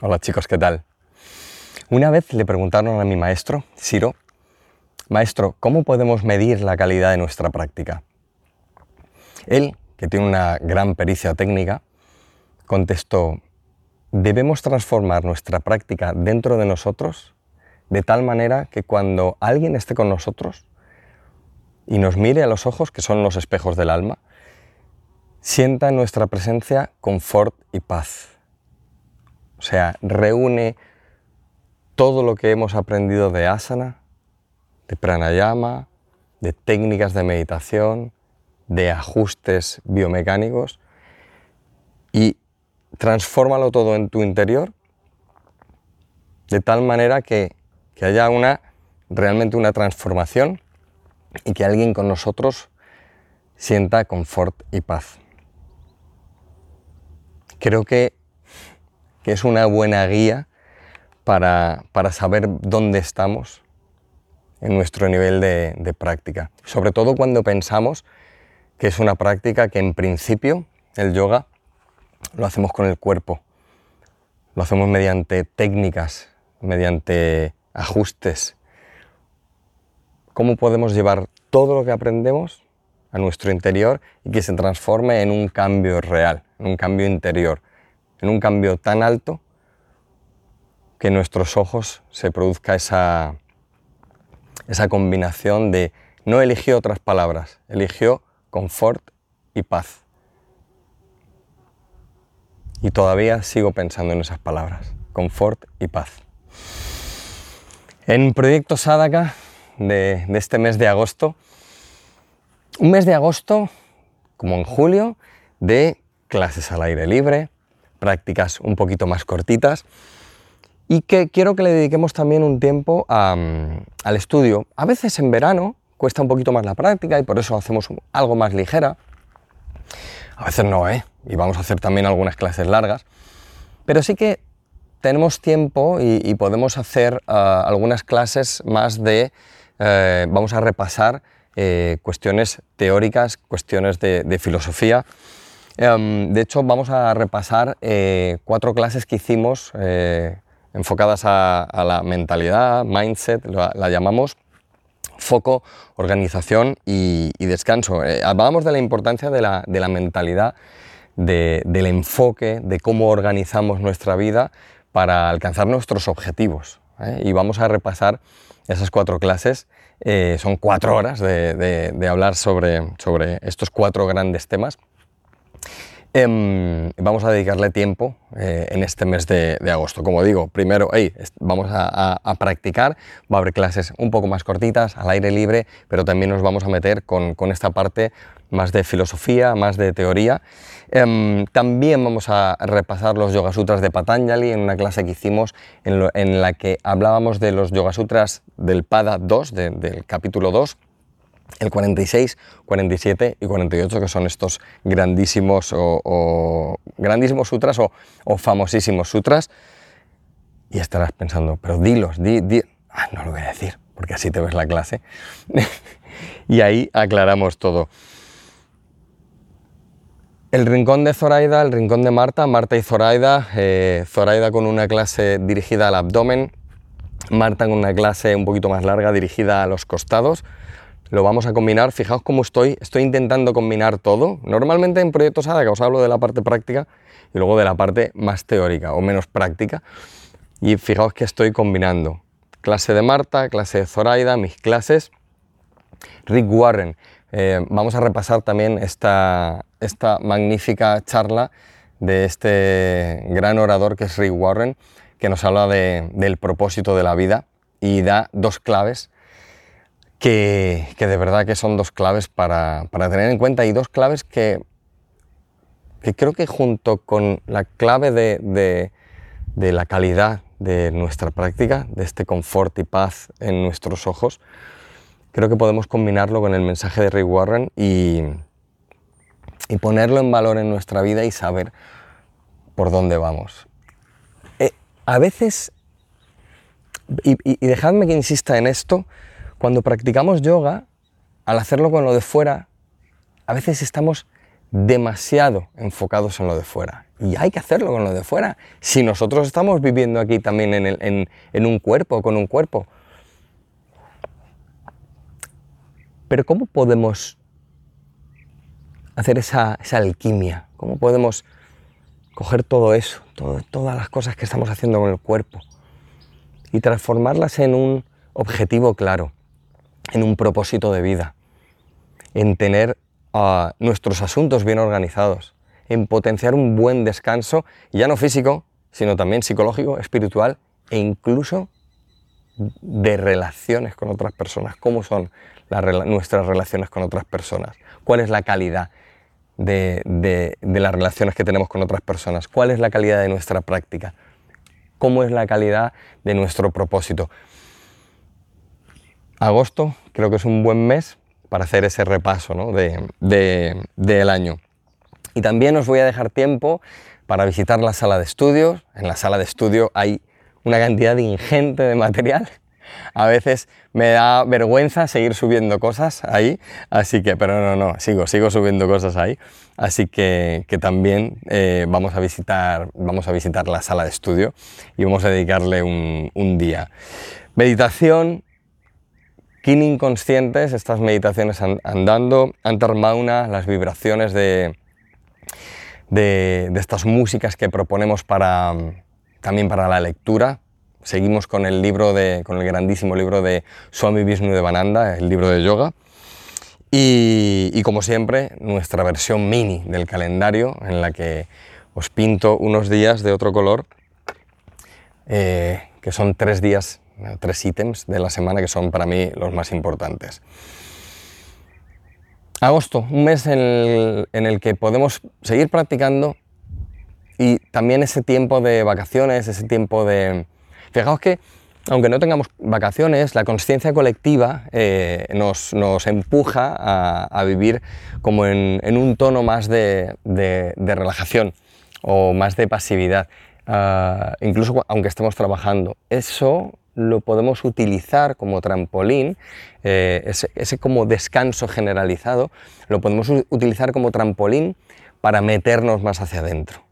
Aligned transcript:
Hola 0.00 0.18
chicos, 0.18 0.48
¿qué 0.48 0.58
tal? 0.58 0.82
Una 1.88 2.10
vez 2.10 2.32
le 2.32 2.44
preguntaron 2.44 3.00
a 3.00 3.04
mi 3.04 3.14
maestro, 3.14 3.62
Siro, 3.76 4.16
Maestro, 5.08 5.54
¿cómo 5.60 5.84
podemos 5.84 6.24
medir 6.24 6.62
la 6.62 6.76
calidad 6.76 7.12
de 7.12 7.16
nuestra 7.16 7.50
práctica? 7.50 8.02
Él, 9.46 9.76
que 9.96 10.08
tiene 10.08 10.26
una 10.26 10.58
gran 10.58 10.96
pericia 10.96 11.34
técnica, 11.34 11.82
contestó, 12.66 13.40
debemos 14.10 14.62
transformar 14.62 15.24
nuestra 15.24 15.60
práctica 15.60 16.12
dentro 16.12 16.56
de 16.56 16.66
nosotros 16.66 17.32
de 17.88 18.02
tal 18.02 18.24
manera 18.24 18.64
que 18.64 18.82
cuando 18.82 19.36
alguien 19.38 19.76
esté 19.76 19.94
con 19.94 20.08
nosotros 20.08 20.64
y 21.86 21.98
nos 21.98 22.16
mire 22.16 22.42
a 22.42 22.48
los 22.48 22.66
ojos, 22.66 22.90
que 22.90 23.00
son 23.00 23.22
los 23.22 23.36
espejos 23.36 23.76
del 23.76 23.90
alma, 23.90 24.18
sienta 25.40 25.88
en 25.88 25.96
nuestra 25.96 26.26
presencia 26.26 26.90
confort 27.00 27.54
y 27.70 27.78
paz. 27.78 28.33
O 29.58 29.62
sea, 29.62 29.96
reúne 30.02 30.76
todo 31.94 32.22
lo 32.22 32.34
que 32.34 32.50
hemos 32.50 32.74
aprendido 32.74 33.30
de 33.30 33.46
asana, 33.46 33.98
de 34.88 34.96
pranayama, 34.96 35.88
de 36.40 36.52
técnicas 36.52 37.14
de 37.14 37.22
meditación, 37.22 38.12
de 38.68 38.90
ajustes 38.90 39.80
biomecánicos 39.84 40.80
y 42.12 42.36
transfórmalo 42.98 43.70
todo 43.70 43.94
en 43.94 44.08
tu 44.08 44.22
interior 44.22 44.72
de 46.48 46.60
tal 46.60 46.82
manera 46.82 47.22
que, 47.22 47.54
que 47.94 48.04
haya 48.04 48.28
una, 48.28 48.60
realmente 49.10 49.56
una 49.56 49.72
transformación 49.72 50.60
y 51.44 51.52
que 51.52 51.64
alguien 51.64 51.94
con 51.94 52.08
nosotros 52.08 52.68
sienta 53.56 54.04
confort 54.04 54.62
y 54.70 54.80
paz. 54.80 55.18
Creo 57.58 57.84
que, 57.84 58.12
que 59.24 59.32
es 59.32 59.42
una 59.42 59.66
buena 59.66 60.06
guía 60.06 60.46
para, 61.24 61.84
para 61.92 62.12
saber 62.12 62.44
dónde 62.60 62.98
estamos 63.00 63.64
en 64.60 64.74
nuestro 64.74 65.08
nivel 65.08 65.40
de, 65.40 65.94
práctica. 65.98 66.50
Sobre 66.64 66.92
todo 66.92 67.14
cuando 67.14 67.42
pensamos 67.42 68.04
que 68.78 68.86
es 68.86 68.98
una 68.98 69.14
práctica 69.14 69.68
que 69.68 69.78
en 69.78 69.94
principio 69.94 70.66
el 70.96 71.12
yoga 71.14 71.46
lo 72.36 72.46
hacemos 72.46 72.72
con 72.72 72.86
el 72.86 72.98
cuerpo, 72.98 73.40
lo 74.54 74.62
hacemos 74.62 74.88
mediante 74.88 75.44
técnicas, 75.44 76.28
mediante 76.60 77.54
ajustes. 77.72 78.56
¿Cómo 80.32 80.56
podemos 80.56 80.94
llevar 80.94 81.28
todo 81.50 81.74
lo 81.74 81.84
que 81.84 81.92
aprendemos 81.92 82.64
a 83.12 83.18
nuestro 83.18 83.52
interior 83.52 84.00
y 84.24 84.30
que 84.30 84.42
se 84.42 84.52
transforme 84.54 85.22
en 85.22 85.30
un 85.30 85.48
cambio 85.48 86.00
real, 86.00 86.42
en 86.58 86.66
un 86.66 86.76
cambio 86.76 87.06
interior, 87.06 87.60
en 88.24 88.30
un 88.30 88.40
cambio 88.40 88.78
tan 88.78 89.02
alto 89.02 89.40
que 90.98 91.08
en 91.08 91.14
nuestros 91.14 91.58
ojos 91.58 92.02
se 92.10 92.30
produzca 92.30 92.74
esa, 92.74 93.36
esa 94.66 94.88
combinación 94.88 95.70
de 95.70 95.92
no 96.24 96.40
eligió 96.40 96.78
otras 96.78 96.98
palabras, 96.98 97.60
eligió 97.68 98.22
confort 98.48 99.10
y 99.52 99.62
paz. 99.62 100.04
Y 102.80 102.92
todavía 102.92 103.42
sigo 103.42 103.72
pensando 103.72 104.14
en 104.14 104.22
esas 104.22 104.38
palabras, 104.38 104.94
confort 105.12 105.66
y 105.78 105.88
paz. 105.88 106.22
En 108.06 108.32
Proyecto 108.32 108.78
Sadaka 108.78 109.34
de, 109.76 110.24
de 110.26 110.38
este 110.38 110.56
mes 110.56 110.78
de 110.78 110.88
agosto, 110.88 111.34
un 112.78 112.90
mes 112.90 113.04
de 113.04 113.12
agosto, 113.12 113.68
como 114.38 114.54
en 114.56 114.64
julio, 114.64 115.18
de 115.60 116.02
clases 116.28 116.72
al 116.72 116.80
aire 116.80 117.06
libre, 117.06 117.50
prácticas 118.04 118.60
un 118.60 118.76
poquito 118.76 119.06
más 119.06 119.24
cortitas, 119.24 119.86
y 120.88 121.00
que 121.00 121.30
quiero 121.30 121.56
que 121.56 121.62
le 121.62 121.70
dediquemos 121.70 122.12
también 122.12 122.42
un 122.42 122.60
tiempo 122.60 123.06
al 123.08 124.16
estudio. 124.16 124.66
A 124.76 124.84
veces 124.84 125.18
en 125.18 125.30
verano 125.30 125.76
cuesta 125.96 126.20
un 126.20 126.28
poquito 126.28 126.52
más 126.52 126.66
la 126.66 126.74
práctica 126.74 127.18
y 127.18 127.22
por 127.22 127.38
eso 127.38 127.56
hacemos 127.56 127.88
algo 128.12 128.36
más 128.36 128.52
ligera. 128.52 128.98
A 130.36 130.44
veces 130.44 130.66
no, 130.66 130.86
¿eh? 130.86 131.02
Y 131.26 131.36
vamos 131.36 131.56
a 131.56 131.60
hacer 131.60 131.80
también 131.80 132.04
algunas 132.04 132.36
clases 132.36 132.66
largas. 132.66 133.06
Pero 133.86 134.02
sí 134.02 134.14
que 134.14 134.40
tenemos 135.00 135.40
tiempo 135.40 135.98
y, 136.00 136.34
podemos 136.34 136.76
hacer 136.76 137.22
ah, 137.26 137.64
algunas 137.66 138.04
clases 138.04 138.62
más 138.66 139.02
de... 139.02 139.32
Eh, 139.78 140.26
vamos 140.28 140.52
a 140.52 140.60
repasar 140.60 141.22
eh, 141.56 141.98
cuestiones 142.02 142.62
teóricas, 142.76 143.36
cuestiones 143.36 144.00
de, 144.00 144.38
filosofía. 144.40 145.06
Em, 145.76 146.32
de 146.32 146.40
hecho, 146.40 146.62
vamos 146.62 146.90
a 146.90 147.14
repasar 147.14 147.76
eh, 147.80 148.38
cuatro 148.44 148.74
clases 148.74 149.06
que 149.06 149.16
hicimos 149.16 149.72
enfocadas 150.74 151.22
a, 151.24 151.84
la 151.84 152.02
mentalidad, 152.02 152.84
mindset, 152.84 153.44
la, 153.46 153.88
llamamos 153.88 154.36
foco, 155.16 155.62
organización 155.96 156.76
y, 156.84 157.32
descanso. 157.38 158.04
Eh, 158.04 158.22
hablábamos 158.24 158.64
de 158.64 158.72
la 158.72 158.78
importancia 158.78 159.30
de 159.30 159.40
la, 159.40 159.88
mentalidad, 159.88 160.54
del 161.16 161.86
enfoque, 161.86 162.60
de 162.62 162.80
cómo 162.80 163.08
organizamos 163.08 163.80
nuestra 163.80 164.16
vida 164.16 164.50
para 164.92 165.30
alcanzar 165.30 165.66
nuestros 165.66 166.08
objetivos. 166.08 166.80
¿eh? 167.00 167.22
Y 167.24 167.32
vamos 167.32 167.60
a 167.60 167.68
repasar 167.68 168.20
esas 168.66 168.90
cuatro 168.90 169.18
clases. 169.18 169.68
Eh, 170.00 170.36
son 170.40 170.56
cuatro 170.56 170.96
horas 170.96 171.20
de, 171.20 172.08
hablar 172.10 172.34
sobre, 172.34 172.82
sobre 172.98 173.38
estos 173.42 173.70
cuatro 173.70 174.06
grandes 174.06 174.48
temas. 174.48 174.78
Em, 176.16 176.92
vamos 176.96 177.24
a 177.24 177.32
dedicarle 177.32 177.70
tiempo 177.70 178.14
eh, 178.36 178.68
en 178.70 178.84
este 178.84 179.04
mes 179.04 179.26
de, 179.26 179.58
agosto. 179.68 180.04
Como 180.04 180.22
digo, 180.22 180.46
primero 180.46 180.88
vamos 181.40 181.66
a, 181.72 182.36
practicar, 182.38 182.96
va 183.22 183.38
a 183.38 183.40
haber 183.40 183.52
clases 183.52 183.92
un 183.98 184.12
poco 184.12 184.28
más 184.28 184.44
cortitas, 184.44 184.96
al 184.96 185.10
aire 185.10 185.32
libre, 185.32 185.66
pero 185.88 186.04
también 186.04 186.30
nos 186.30 186.40
vamos 186.40 186.62
a 186.62 186.68
meter 186.68 187.02
con, 187.02 187.34
esta 187.50 187.70
parte 187.70 188.12
más 188.50 188.70
de 188.70 188.84
filosofía, 188.84 189.56
más 189.56 189.76
de 189.76 189.92
teoría. 189.92 190.40
Em, 190.92 191.46
también 191.46 192.04
vamos 192.04 192.28
a 192.28 192.56
repasar 192.60 193.18
los 193.18 193.32
Yoga 193.32 193.52
Sutras 193.52 193.80
de 193.80 193.90
Patanjali 193.90 194.52
en 194.52 194.60
una 194.60 194.76
clase 194.76 195.04
que 195.04 195.10
hicimos 195.10 195.52
en, 195.82 196.40
la 196.40 196.52
que 196.52 196.78
hablábamos 196.84 197.40
de 197.40 197.50
los 197.50 197.72
Yoga 197.72 197.92
Sutras 197.92 198.44
del 198.56 198.84
Pada 198.84 199.18
2, 199.18 199.52
del 199.52 200.04
capítulo 200.06 200.52
2 200.52 200.78
el 201.60 201.70
46, 201.70 202.36
47 202.64 203.36
y 203.40 203.46
48, 203.46 204.00
que 204.00 204.08
son 204.08 204.26
estos 204.26 204.60
grandísimos, 204.82 205.72
o, 205.74 206.78
grandísimos 206.98 207.48
sutras 207.48 207.78
o, 207.78 208.38
famosísimos 208.38 209.08
sutras. 209.08 209.50
Y 210.70 210.78
estarás 210.78 211.12
pensando, 211.12 211.56
pero 211.56 211.78
dilos, 211.78 212.20
di, 212.20 212.40
di. 212.40 212.62
Ah, 212.90 213.08
no 213.12 213.24
lo 213.24 213.32
voy 213.32 213.40
a 213.40 213.48
decir, 213.48 213.78
porque 213.94 214.14
así 214.14 214.30
te 214.30 214.40
ves 214.40 214.54
la 214.54 214.66
clase. 214.66 215.00
y 216.48 216.60
ahí 216.60 216.90
aclaramos 216.92 217.58
todo. 217.58 217.88
El 220.50 220.66
rincón 220.66 221.02
de 221.02 221.14
Zoraida, 221.14 221.62
el 221.62 221.72
rincón 221.72 222.02
de 222.02 222.12
Marta, 222.12 222.46
Marta 222.46 222.76
y 222.76 222.82
Zoraida, 222.82 223.48
eh, 223.56 224.04
Zoraida 224.06 224.52
con 224.52 224.66
una 224.66 224.86
clase 224.86 225.38
dirigida 225.40 225.88
al 225.88 225.96
abdomen, 225.96 226.52
Marta 227.30 227.64
con 227.64 227.78
una 227.78 227.92
clase 227.92 228.36
un 228.36 228.44
poquito 228.44 228.68
más 228.68 228.84
larga 228.84 229.10
dirigida 229.10 229.62
a 229.62 229.66
los 229.66 229.84
costados 229.84 230.44
lo 231.10 231.22
vamos 231.22 231.46
a 231.46 231.52
combinar. 231.52 231.92
Fijaos 231.92 232.22
cómo 232.22 232.42
estoy, 232.42 232.76
estoy 232.80 233.02
intentando 233.02 233.52
combinar 233.52 233.98
todo. 233.98 234.40
Normalmente 234.42 235.00
en 235.00 235.12
proyectos 235.12 235.46
ADA 235.46 235.62
que 235.62 235.68
os 235.68 235.80
hablo 235.80 236.00
de 236.02 236.08
la 236.08 236.18
parte 236.18 236.42
práctica 236.42 236.86
y 237.32 237.38
luego 237.38 237.58
de 237.58 237.64
la 237.64 237.74
parte 237.74 238.10
más 238.14 238.44
teórica 238.44 238.92
o 238.94 239.00
menos 239.00 239.26
práctica. 239.26 239.82
Y 240.60 240.76
fijaos 240.76 241.12
que 241.12 241.24
estoy 241.24 241.52
combinando 241.52 242.20
clase 242.60 242.94
de 242.94 243.02
Marta, 243.02 243.48
clase 243.50 243.80
de 243.80 243.86
Zoraida, 243.86 244.36
mis 244.36 244.56
clases. 244.56 245.10
Rick 246.26 246.46
Warren. 246.48 246.96
Eh, 247.32 247.64
vamos 247.68 247.94
a 247.94 248.00
repasar 248.00 248.42
también 248.42 248.78
esta, 248.78 249.64
esta 249.80 250.18
magnífica 250.20 251.00
charla 251.04 251.50
de 252.00 252.24
este 252.24 253.24
gran 253.28 253.58
orador 253.58 253.96
que 253.96 254.04
es 254.04 254.16
Rick 254.16 254.32
Warren, 254.32 254.76
que 255.18 255.28
nos 255.28 255.44
habla 255.44 255.66
del 255.66 256.36
propósito 256.36 256.96
de 256.96 257.02
la 257.02 257.14
vida 257.14 257.44
y 257.80 258.02
da 258.02 258.28
dos 258.32 258.60
claves 258.60 259.10
que, 260.24 260.96
de 260.98 261.16
verdad 261.18 261.44
que 261.44 261.54
son 261.54 261.76
dos 261.76 261.92
claves 261.92 262.28
para, 262.28 262.88
tener 262.90 263.30
en 263.30 263.36
cuenta 263.36 263.66
y 263.66 263.72
dos 263.72 263.90
claves 263.90 264.24
que, 264.24 264.64
que 266.00 266.14
creo 266.14 266.32
que 266.32 266.46
junto 266.46 266.96
con 266.96 267.42
la 267.46 267.64
clave 267.64 268.10
de, 268.10 268.90
la 269.54 269.84
calidad 269.84 270.40
de 270.60 270.92
nuestra 270.92 271.30
práctica, 271.30 271.86
de 271.90 272.04
este 272.04 272.24
confort 272.24 272.78
y 272.78 272.84
paz 272.84 273.28
en 273.38 273.62
nuestros 273.62 274.06
ojos, 274.06 274.40
creo 275.30 275.50
que 275.50 275.56
podemos 275.56 275.86
combinarlo 275.86 276.40
con 276.40 276.54
el 276.54 276.62
mensaje 276.62 277.02
de 277.02 277.10
Ray 277.10 277.22
Warren 277.22 277.70
y, 277.76 278.22
y 279.68 279.76
ponerlo 279.76 280.20
en 280.20 280.32
valor 280.32 280.56
en 280.56 280.70
nuestra 280.70 281.02
vida 281.02 281.26
y 281.26 281.32
saber 281.32 281.70
por 282.74 282.90
dónde 282.90 283.18
vamos. 283.18 283.66
Eh, 284.58 284.70
a 285.04 285.18
veces, 285.18 285.70
y, 287.24 287.66
dejadme 287.66 288.06
que 288.06 288.14
insista 288.14 288.56
en 288.56 288.66
esto, 288.66 289.04
cuando 289.58 289.82
practicamos 289.82 290.42
yoga, 290.42 290.86
al 291.44 291.58
hacerlo 291.58 291.90
con 291.90 292.04
lo 292.04 292.14
de 292.14 292.20
fuera, 292.20 292.68
a 293.46 293.54
veces 293.54 293.82
estamos 293.82 294.26
demasiado 294.70 295.68
enfocados 295.76 296.40
en 296.40 296.48
lo 296.48 296.56
de 296.56 296.64
fuera. 296.64 297.06
Y 297.20 297.36
hay 297.36 297.50
que 297.50 297.60
hacerlo 297.60 297.92
con 297.92 298.02
lo 298.02 298.12
de 298.12 298.24
fuera. 298.24 298.56
Si 298.80 299.02
nosotros 299.02 299.46
estamos 299.46 299.80
viviendo 299.80 300.18
aquí 300.18 300.40
también 300.40 300.74
en, 300.74 301.66
un 301.66 301.78
cuerpo, 301.78 302.22
con 302.22 302.36
un 302.36 302.46
cuerpo. 302.46 302.86
Pero 306.26 306.44
¿cómo 306.44 306.66
podemos 306.66 307.38
hacer 309.14 309.38
esa, 309.38 309.78
alquimia? 309.92 310.66
¿Cómo 310.76 310.96
podemos 310.96 311.44
coger 312.34 312.64
todo 312.64 312.94
eso, 312.94 313.22
todas 313.70 313.94
las 313.94 314.08
cosas 314.08 314.34
que 314.34 314.44
estamos 314.44 314.68
haciendo 314.68 314.98
con 314.98 315.10
el 315.10 315.18
cuerpo 315.18 315.60
y 316.72 316.80
transformarlas 316.80 317.60
en 317.60 317.76
un 317.76 318.04
objetivo 318.32 318.94
claro, 318.94 319.30
en 320.12 320.22
un 320.22 320.36
propósito 320.36 320.92
de 320.92 321.02
vida, 321.02 321.34
en 322.34 322.56
tener 322.56 322.96
a 323.32 323.74
nuestros 323.78 324.22
asuntos 324.22 324.64
bien 324.64 324.78
organizados, 324.78 325.54
en 325.88 326.06
potenciar 326.06 326.54
un 326.54 326.76
buen 326.76 327.04
descanso, 327.04 327.64
ya 327.92 328.08
no 328.08 328.16
físico, 328.16 328.64
sino 328.92 329.16
también 329.16 329.42
psicológico, 329.42 329.98
espiritual 329.98 330.58
e 330.90 330.98
incluso 330.98 331.68
de 332.56 333.16
relaciones 333.16 333.96
con 333.96 334.08
otras 334.10 334.32
personas. 334.32 334.76
¿Cómo 334.76 335.02
son 335.02 335.30
nuestras 336.06 336.46
relaciones 336.46 336.90
con 336.90 337.02
otras 337.02 337.24
personas? 337.24 337.76
¿Cuál 338.04 338.20
es 338.20 338.30
la 338.30 338.42
calidad 338.42 338.90
de 339.56 340.56
las 340.62 340.92
relaciones 340.92 341.34
que 341.34 341.42
tenemos 341.42 341.68
con 341.68 341.82
otras 341.82 342.00
personas? 342.00 342.46
¿Cuál 342.46 342.70
es 342.70 342.78
la 342.78 342.90
calidad 342.90 343.20
de 343.20 343.28
nuestra 343.28 343.60
práctica? 343.60 344.14
¿Cómo 344.98 345.24
es 345.24 345.32
la 345.32 345.46
calidad 345.46 345.92
de 346.22 346.34
nuestro 346.34 346.70
propósito? 346.70 347.28
Agosto 349.44 349.94
creo 350.12 350.30
que 350.30 350.36
es 350.36 350.44
un 350.44 350.62
buen 350.62 350.86
mes 350.86 351.18
para 351.50 351.64
hacer 351.64 351.84
ese 351.84 352.04
repaso 352.04 352.54
del 353.20 354.30
año. 354.30 354.56
Y 355.34 355.42
también 355.42 355.76
os 355.76 355.86
voy 355.86 355.98
a 355.98 356.04
dejar 356.04 356.30
tiempo 356.30 356.80
para 357.26 357.44
visitar 357.44 357.78
la 357.80 357.92
sala 357.92 358.18
de 358.18 358.24
estudios. 358.24 358.82
En 358.94 359.06
la 359.06 359.16
sala 359.16 359.36
de 359.36 359.44
estudio 359.44 359.90
hay 359.94 360.22
una 360.62 360.78
cantidad 360.78 361.16
ingente 361.18 361.82
de 361.82 361.94
material. 361.94 362.48
A 363.12 363.26
veces 363.26 363.68
me 363.92 364.10
da 364.10 364.44
vergüenza 364.44 365.06
seguir 365.08 365.34
subiendo 365.34 365.78
cosas 365.78 366.22
ahí, 366.24 366.60
así 366.90 367.22
que, 367.22 367.36
pero 367.36 367.60
no, 367.60 367.76
no, 367.76 367.98
sigo, 367.98 368.26
sigo 368.26 368.50
subiendo 368.50 368.86
cosas 368.86 369.16
ahí. 369.16 369.38
Así 369.76 370.06
que, 370.06 370.64
también 370.80 371.38
eh, 371.48 371.86
vamos, 371.88 372.14
a 372.14 372.20
visitar, 372.20 372.88
vamos 372.94 373.26
a 373.26 373.32
visitar 373.32 373.68
la 373.68 373.82
sala 373.82 374.04
de 374.04 374.10
estudio 374.10 374.54
y 374.96 375.04
vamos 375.04 375.24
a 375.24 375.30
dedicarle 375.30 375.82
un 375.82 376.58
día. 376.58 376.90
Meditación, 377.56 378.42
Kin 379.64 379.82
inconscientes, 379.82 380.74
estas 380.74 381.00
meditaciones 381.00 381.62
andando, 381.62 382.52
Antarmauna, 382.62 383.46
las 383.46 383.64
vibraciones 383.64 384.34
de, 384.34 384.76
de, 386.10 386.70
estas 386.76 387.06
músicas 387.06 387.56
que 387.56 387.70
proponemos 387.70 388.24
para, 388.24 388.74
también 389.40 389.68
para 389.68 389.88
la 389.88 390.00
lectura. 390.00 390.60
Seguimos 391.02 391.46
con 391.46 391.64
el 391.64 391.80
libro 391.80 392.12
de, 392.12 392.42
con 392.44 392.58
el 392.58 392.66
grandísimo 392.66 393.16
libro 393.16 393.40
de 393.40 393.64
Swami 393.90 394.22
Vishnu 394.22 394.52
de 394.52 394.60
Bananda, 394.60 395.16
el 395.16 395.30
libro 395.30 395.48
de 395.48 395.62
yoga. 395.62 395.94
Y, 396.90 397.80
como 397.84 398.02
siempre, 398.02 398.50
nuestra 398.60 399.02
versión 399.02 399.48
mini 399.48 399.82
del 399.86 400.04
calendario 400.04 400.76
en 400.82 401.00
la 401.00 401.10
que 401.10 401.46
os 401.94 402.10
pinto 402.10 402.58
unos 402.58 402.90
días 402.90 403.22
de 403.22 403.32
otro 403.32 403.54
color, 403.54 403.86
eh, 405.26 405.88
que 406.02 406.12
son 406.12 406.34
tres 406.34 406.60
días 406.60 407.00
tres 407.40 407.64
ítems 407.64 408.06
de 408.06 408.18
la 408.18 408.30
semana 408.30 408.60
que 408.60 408.68
son 408.68 408.90
para 408.90 409.06
mí 409.06 409.30
los 409.36 409.52
más 409.52 409.72
importantes. 409.72 410.42
Agosto, 412.60 413.06
un 413.10 413.24
mes 413.24 413.46
en 413.46 414.26
el, 414.32 414.60
que 414.60 414.74
podemos 414.74 415.20
seguir 415.42 415.68
practicando 415.68 416.36
y 417.36 417.58
también 417.58 418.02
ese 418.02 418.22
tiempo 418.22 418.60
de 418.60 418.82
vacaciones, 418.82 419.48
ese 419.48 419.64
tiempo 419.64 420.04
de... 420.04 420.46
Fijaos 420.92 421.18
que 421.18 421.40
aunque 421.90 422.08
no 422.08 422.18
tengamos 422.18 422.46
vacaciones, 422.58 423.34
la 423.34 423.44
conciencia 423.44 423.92
colectiva 423.92 424.62
eh, 424.72 425.26
nos, 425.34 426.06
empuja 426.06 426.74
a, 426.78 427.44
vivir 427.44 427.82
como 428.22 428.46
en, 428.46 428.96
un 428.96 429.16
tono 429.16 429.42
más 429.42 429.68
de, 429.68 430.16
relajación 430.24 431.52
o 432.00 432.32
más 432.32 432.56
de 432.56 432.68
pasividad, 432.68 433.28
ah, 433.66 434.34
incluso 434.40 434.84
aunque 434.88 435.08
estemos 435.08 435.34
trabajando. 435.34 435.96
Eso 436.08 436.78
lo 436.94 437.20
podemos 437.20 437.64
utilizar 437.64 438.36
como 438.36 438.60
trampolín, 438.60 439.36
eh, 439.82 440.32
ese, 440.54 440.78
como 440.78 441.06
descanso 441.06 441.68
generalizado, 441.68 442.50
lo 442.88 443.00
podemos 443.00 443.30
utilizar 443.48 443.92
como 443.92 444.10
trampolín 444.10 444.76
para 445.20 445.40
meternos 445.40 446.02
más 446.02 446.20
hacia 446.20 446.40
adentro, 446.40 446.84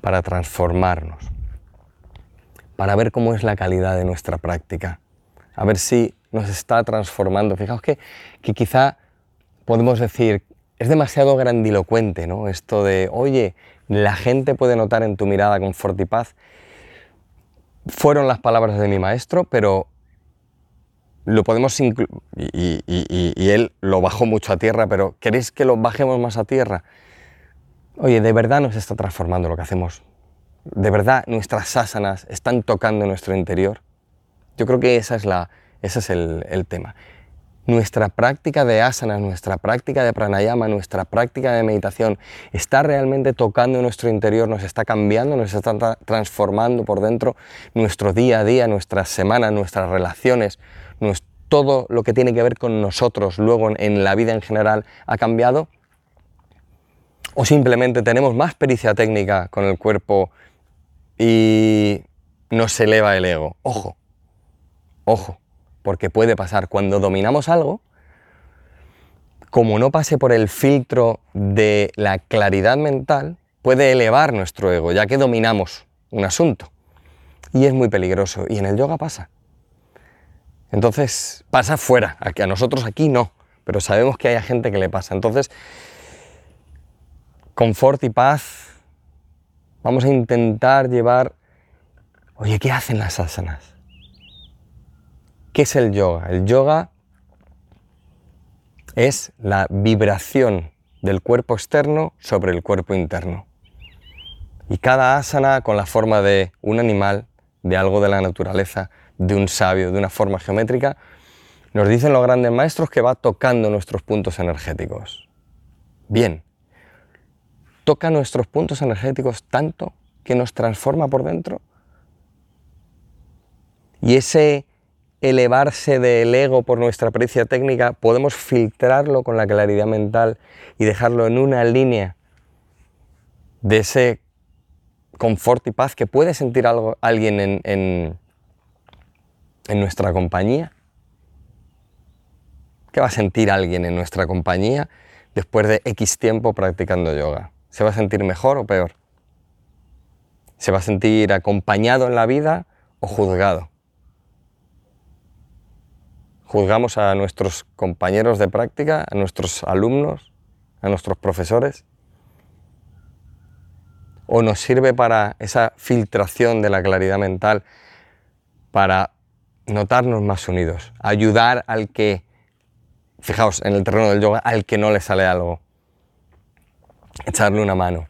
para 0.00 0.22
transformarnos, 0.22 1.30
para 2.76 2.96
ver 2.96 3.12
cómo 3.12 3.34
es 3.34 3.42
la 3.42 3.56
calidad 3.56 3.96
de 3.96 4.04
nuestra 4.04 4.38
práctica, 4.38 5.00
a 5.54 5.64
ver 5.64 5.78
si 5.78 6.14
nos 6.30 6.48
está 6.48 6.82
transformando. 6.84 7.56
Fijaos 7.56 7.82
que, 7.82 7.98
que 8.42 8.54
quizá 8.54 8.98
podemos 9.64 9.98
decir, 9.98 10.44
es 10.78 10.88
demasiado 10.88 11.36
grandilocuente, 11.36 12.26
¿no? 12.26 12.48
Esto 12.48 12.84
de, 12.84 13.08
oye, 13.12 13.54
la 13.88 14.14
gente 14.14 14.54
puede 14.54 14.76
notar 14.76 15.02
en 15.02 15.16
tu 15.16 15.26
mirada 15.26 15.58
confort 15.58 16.00
y 16.00 16.04
paz 16.04 16.36
fueron 17.88 18.26
las 18.26 18.38
palabras 18.38 18.78
de 18.78 18.88
mi 18.88 18.98
maestro, 18.98 19.44
pero 19.44 19.88
lo 21.24 21.44
podemos 21.44 21.78
y, 21.80 21.92
y, 22.34 23.50
él 23.50 23.72
lo 23.80 24.00
bajó 24.00 24.24
mucho 24.24 24.52
a 24.52 24.56
tierra, 24.56 24.86
pero 24.86 25.16
¿queréis 25.20 25.52
que 25.52 25.64
lo 25.64 25.76
bajemos 25.76 26.18
más 26.18 26.38
a 26.38 26.44
tierra? 26.44 26.84
Oye, 27.98 28.20
de 28.20 28.32
verdad 28.32 28.60
nos 28.60 28.76
está 28.76 28.94
transformando 28.94 29.48
lo 29.48 29.56
que 29.56 29.62
hacemos. 29.62 30.02
De 30.64 30.90
verdad 30.90 31.24
nuestras 31.26 31.76
asanas 31.76 32.26
están 32.30 32.62
tocando 32.62 33.06
nuestro 33.06 33.36
interior. 33.36 33.82
Yo 34.56 34.66
creo 34.66 34.80
que 34.80 34.96
esa 34.96 35.16
es 35.16 35.24
la, 35.24 35.50
ese 35.82 35.98
es 35.98 36.10
el, 36.10 36.46
el 36.48 36.66
tema 36.66 36.94
nuestra 37.68 38.08
práctica 38.08 38.64
de 38.64 38.80
asana, 38.80 39.18
nuestra 39.18 39.58
práctica 39.58 40.02
de 40.02 40.14
pranayama, 40.14 40.68
nuestra 40.68 41.04
práctica 41.04 41.52
de 41.52 41.62
meditación 41.62 42.18
está 42.50 42.82
realmente 42.82 43.34
tocando 43.34 43.82
nuestro 43.82 44.08
interior, 44.08 44.48
nos 44.48 44.62
está 44.62 44.86
cambiando, 44.86 45.36
nos 45.36 45.52
está 45.52 45.98
transformando 46.06 46.84
por 46.86 47.02
dentro 47.02 47.36
nuestro 47.74 48.14
día 48.14 48.40
a 48.40 48.44
día, 48.44 48.68
nuestras 48.68 49.10
semanas, 49.10 49.52
nuestras 49.52 49.90
relaciones, 49.90 50.58
todo 51.50 51.84
lo 51.90 52.02
que 52.04 52.14
tiene 52.14 52.32
que 52.32 52.42
ver 52.42 52.54
con 52.54 52.80
nosotros 52.80 53.38
luego 53.38 53.68
en 53.76 54.02
la 54.02 54.14
vida 54.14 54.32
en 54.32 54.40
general 54.40 54.86
ha 55.06 55.18
cambiado. 55.18 55.68
O 57.34 57.44
simplemente 57.44 58.02
tenemos 58.02 58.34
más 58.34 58.54
pericia 58.54 58.94
técnica 58.94 59.48
con 59.48 59.64
el 59.64 59.76
cuerpo 59.76 60.30
y 61.18 62.02
nos 62.48 62.80
eleva 62.80 63.14
el 63.14 63.26
ego. 63.26 63.56
Ojo, 63.62 63.96
ojo 65.04 65.38
porque 65.88 66.10
puede 66.10 66.36
pasar 66.36 66.68
cuando 66.68 67.00
dominamos 67.00 67.48
algo, 67.48 67.80
como 69.48 69.78
no 69.78 69.90
pase 69.90 70.18
por 70.18 70.32
el 70.32 70.50
filtro 70.50 71.20
de 71.32 71.92
la 71.96 72.18
claridad 72.18 72.76
mental, 72.76 73.38
puede 73.62 73.92
elevar 73.92 74.34
nuestro 74.34 74.70
ego, 74.70 74.92
ya 74.92 75.06
que 75.06 75.16
dominamos 75.16 75.86
un 76.10 76.26
asunto. 76.26 76.70
Y 77.54 77.64
es 77.64 77.72
muy 77.72 77.88
peligroso. 77.88 78.44
Y 78.50 78.58
en 78.58 78.66
el 78.66 78.76
yoga 78.76 78.98
pasa. 78.98 79.30
Entonces, 80.72 81.46
pasa 81.48 81.78
fuera, 81.78 82.18
a 82.20 82.46
nosotros 82.46 82.84
aquí 82.84 83.08
no, 83.08 83.32
pero 83.64 83.80
sabemos 83.80 84.18
que 84.18 84.28
hay 84.28 84.42
gente 84.42 84.70
que 84.70 84.76
le 84.76 84.90
pasa. 84.90 85.14
Entonces, 85.14 85.50
confort 87.54 88.04
y 88.04 88.10
paz, 88.10 88.74
vamos 89.82 90.04
a 90.04 90.08
intentar 90.08 90.90
llevar, 90.90 91.32
oye, 92.34 92.58
¿qué 92.58 92.72
hacen 92.72 92.98
las 92.98 93.18
asanas? 93.18 93.77
¿Qué 95.58 95.62
es 95.62 95.74
el 95.74 95.90
yoga? 95.90 96.28
El 96.28 96.44
yoga 96.44 96.90
es 98.94 99.32
la 99.40 99.66
vibración 99.68 100.70
del 101.02 101.20
cuerpo 101.20 101.54
externo 101.54 102.12
sobre 102.20 102.52
el 102.52 102.62
cuerpo 102.62 102.94
interno. 102.94 103.44
Y 104.68 104.78
cada 104.78 105.16
asana 105.16 105.62
con 105.62 105.76
la 105.76 105.84
forma 105.84 106.22
de 106.22 106.52
un 106.60 106.78
animal, 106.78 107.26
de 107.64 107.76
algo 107.76 108.00
de 108.00 108.08
la 108.08 108.20
naturaleza, 108.20 108.90
de 109.16 109.34
un 109.34 109.48
sabio, 109.48 109.90
de 109.90 109.98
una 109.98 110.10
forma 110.10 110.38
geométrica, 110.38 110.96
nos 111.72 111.88
dicen 111.88 112.12
los 112.12 112.22
grandes 112.22 112.52
maestros 112.52 112.88
que 112.88 113.00
va 113.00 113.16
tocando 113.16 113.68
nuestros 113.68 114.02
puntos 114.02 114.38
energéticos. 114.38 115.28
Bien, 116.06 116.44
toca 117.82 118.10
nuestros 118.10 118.46
puntos 118.46 118.80
energéticos 118.80 119.42
tanto 119.42 119.92
que 120.22 120.36
nos 120.36 120.54
transforma 120.54 121.08
por 121.08 121.24
dentro. 121.24 121.60
Y 124.00 124.14
ese 124.14 124.64
elevarse 125.20 125.98
del 125.98 126.34
ego 126.34 126.62
por 126.62 126.78
nuestra 126.78 127.10
pericia 127.10 127.44
técnica, 127.44 127.92
podemos 127.92 128.34
filtrarlo 128.34 129.22
con 129.22 129.36
la 129.36 129.46
claridad 129.46 129.86
mental 129.86 130.38
y 130.78 130.84
dejarlo 130.84 131.26
en 131.26 131.38
una 131.38 131.64
línea 131.64 132.16
de 133.62 133.78
ese 133.78 134.20
confort 135.16 135.66
y 135.66 135.72
paz 135.72 135.96
que 135.96 136.06
puede 136.06 136.34
sentir 136.34 136.66
algo, 136.66 136.96
alguien 137.00 137.40
en, 137.40 137.60
en, 137.64 138.18
en 139.66 139.80
nuestra 139.80 140.12
compañía. 140.12 140.72
¿Qué 142.92 143.00
va 143.00 143.08
a 143.08 143.10
sentir 143.10 143.50
alguien 143.50 143.84
en 143.84 143.96
nuestra 143.96 144.26
compañía 144.26 144.88
después 145.34 145.66
de 145.66 145.82
X 145.84 146.18
tiempo 146.18 146.52
practicando 146.52 147.14
yoga? 147.14 147.52
¿Se 147.68 147.84
va 147.84 147.90
a 147.90 147.92
sentir 147.92 148.22
mejor 148.24 148.58
o 148.58 148.66
peor? 148.66 148.92
¿Se 150.56 150.72
va 150.72 150.78
a 150.78 150.82
sentir 150.82 151.32
acompañado 151.32 152.06
en 152.06 152.14
la 152.14 152.26
vida 152.26 152.66
o 153.00 153.06
juzgado? 153.06 153.68
¿Juzgamos 156.48 156.96
a 156.96 157.14
nuestros 157.14 157.66
compañeros 157.76 158.38
de 158.38 158.48
práctica, 158.48 159.04
a 159.06 159.14
nuestros 159.14 159.62
alumnos, 159.64 160.32
a 160.80 160.88
nuestros 160.88 161.18
profesores? 161.18 161.84
¿O 164.26 164.40
nos 164.40 164.58
sirve 164.58 164.94
para 164.94 165.36
esa 165.40 165.74
filtración 165.76 166.62
de 166.62 166.70
la 166.70 166.82
claridad 166.82 167.18
mental, 167.18 167.64
para 168.70 169.10
notarnos 169.66 170.22
más 170.22 170.48
unidos, 170.48 170.94
ayudar 171.00 171.64
al 171.66 171.90
que, 171.90 172.24
fijaos, 173.20 173.60
en 173.62 173.74
el 173.74 173.84
terreno 173.84 174.08
del 174.08 174.22
yoga, 174.22 174.38
al 174.38 174.64
que 174.64 174.78
no 174.78 174.90
le 174.90 175.00
sale 175.00 175.26
algo, 175.26 175.60
echarle 177.26 177.60
una 177.60 177.74
mano, 177.74 178.08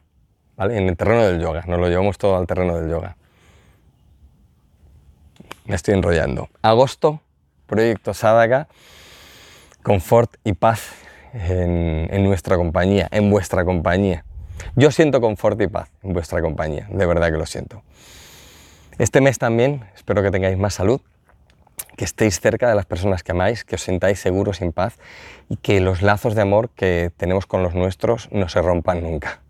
¿vale? 0.55 0.77
En 0.77 0.87
el 0.87 0.95
terreno 0.95 1.23
del 1.23 1.41
yoga, 1.41 1.65
nos 1.67 1.77
lo 1.77 1.89
llevamos 1.89 2.17
todo 2.17 2.37
al 2.37 2.47
terreno 2.47 2.77
del 2.77 2.89
yoga. 2.89 3.17
Me 5.65 5.75
estoy 5.75 5.95
enrollando. 5.95 6.47
Agosto, 6.61 7.21
proyecto 7.69 8.13
Sadaka, 8.13 8.67
confort 9.83 10.35
y 10.43 10.53
paz 10.53 10.91
en, 11.33 12.07
en 12.11 12.23
nuestra 12.23 12.57
compañía, 12.57 13.07
en 13.11 13.29
vuestra 13.29 13.63
compañía. 13.63 14.25
Yo 14.75 14.91
siento 14.91 15.21
confort 15.21 15.61
y 15.61 15.67
paz 15.67 15.89
en 16.03 16.13
vuestra 16.13 16.41
compañía, 16.41 16.87
de 16.91 17.05
verdad 17.05 17.31
que 17.31 17.37
lo 17.37 17.45
siento. 17.45 17.83
Este 18.97 19.21
mes 19.21 19.37
también 19.37 19.85
espero 19.95 20.21
que 20.21 20.31
tengáis 20.31 20.57
más 20.57 20.73
salud, 20.73 20.99
que 21.95 22.05
estéis 22.05 22.39
cerca 22.39 22.67
de 22.69 22.75
las 22.75 22.85
personas 22.85 23.23
que 23.23 23.31
amáis, 23.31 23.63
que 23.63 23.75
os 23.75 23.81
sintáis 23.81 24.19
seguros 24.19 24.61
y 24.61 24.65
en 24.65 24.73
paz 24.73 24.97
y 25.49 25.57
que 25.57 25.79
los 25.79 26.01
lazos 26.01 26.35
de 26.35 26.41
amor 26.41 26.69
que 26.69 27.11
tenemos 27.15 27.45
con 27.45 27.63
los 27.63 27.75
nuestros 27.75 28.29
no 28.31 28.49
se 28.49 28.61
rompan 28.61 29.01
nunca. 29.01 29.41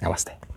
Namaste. 0.00 0.47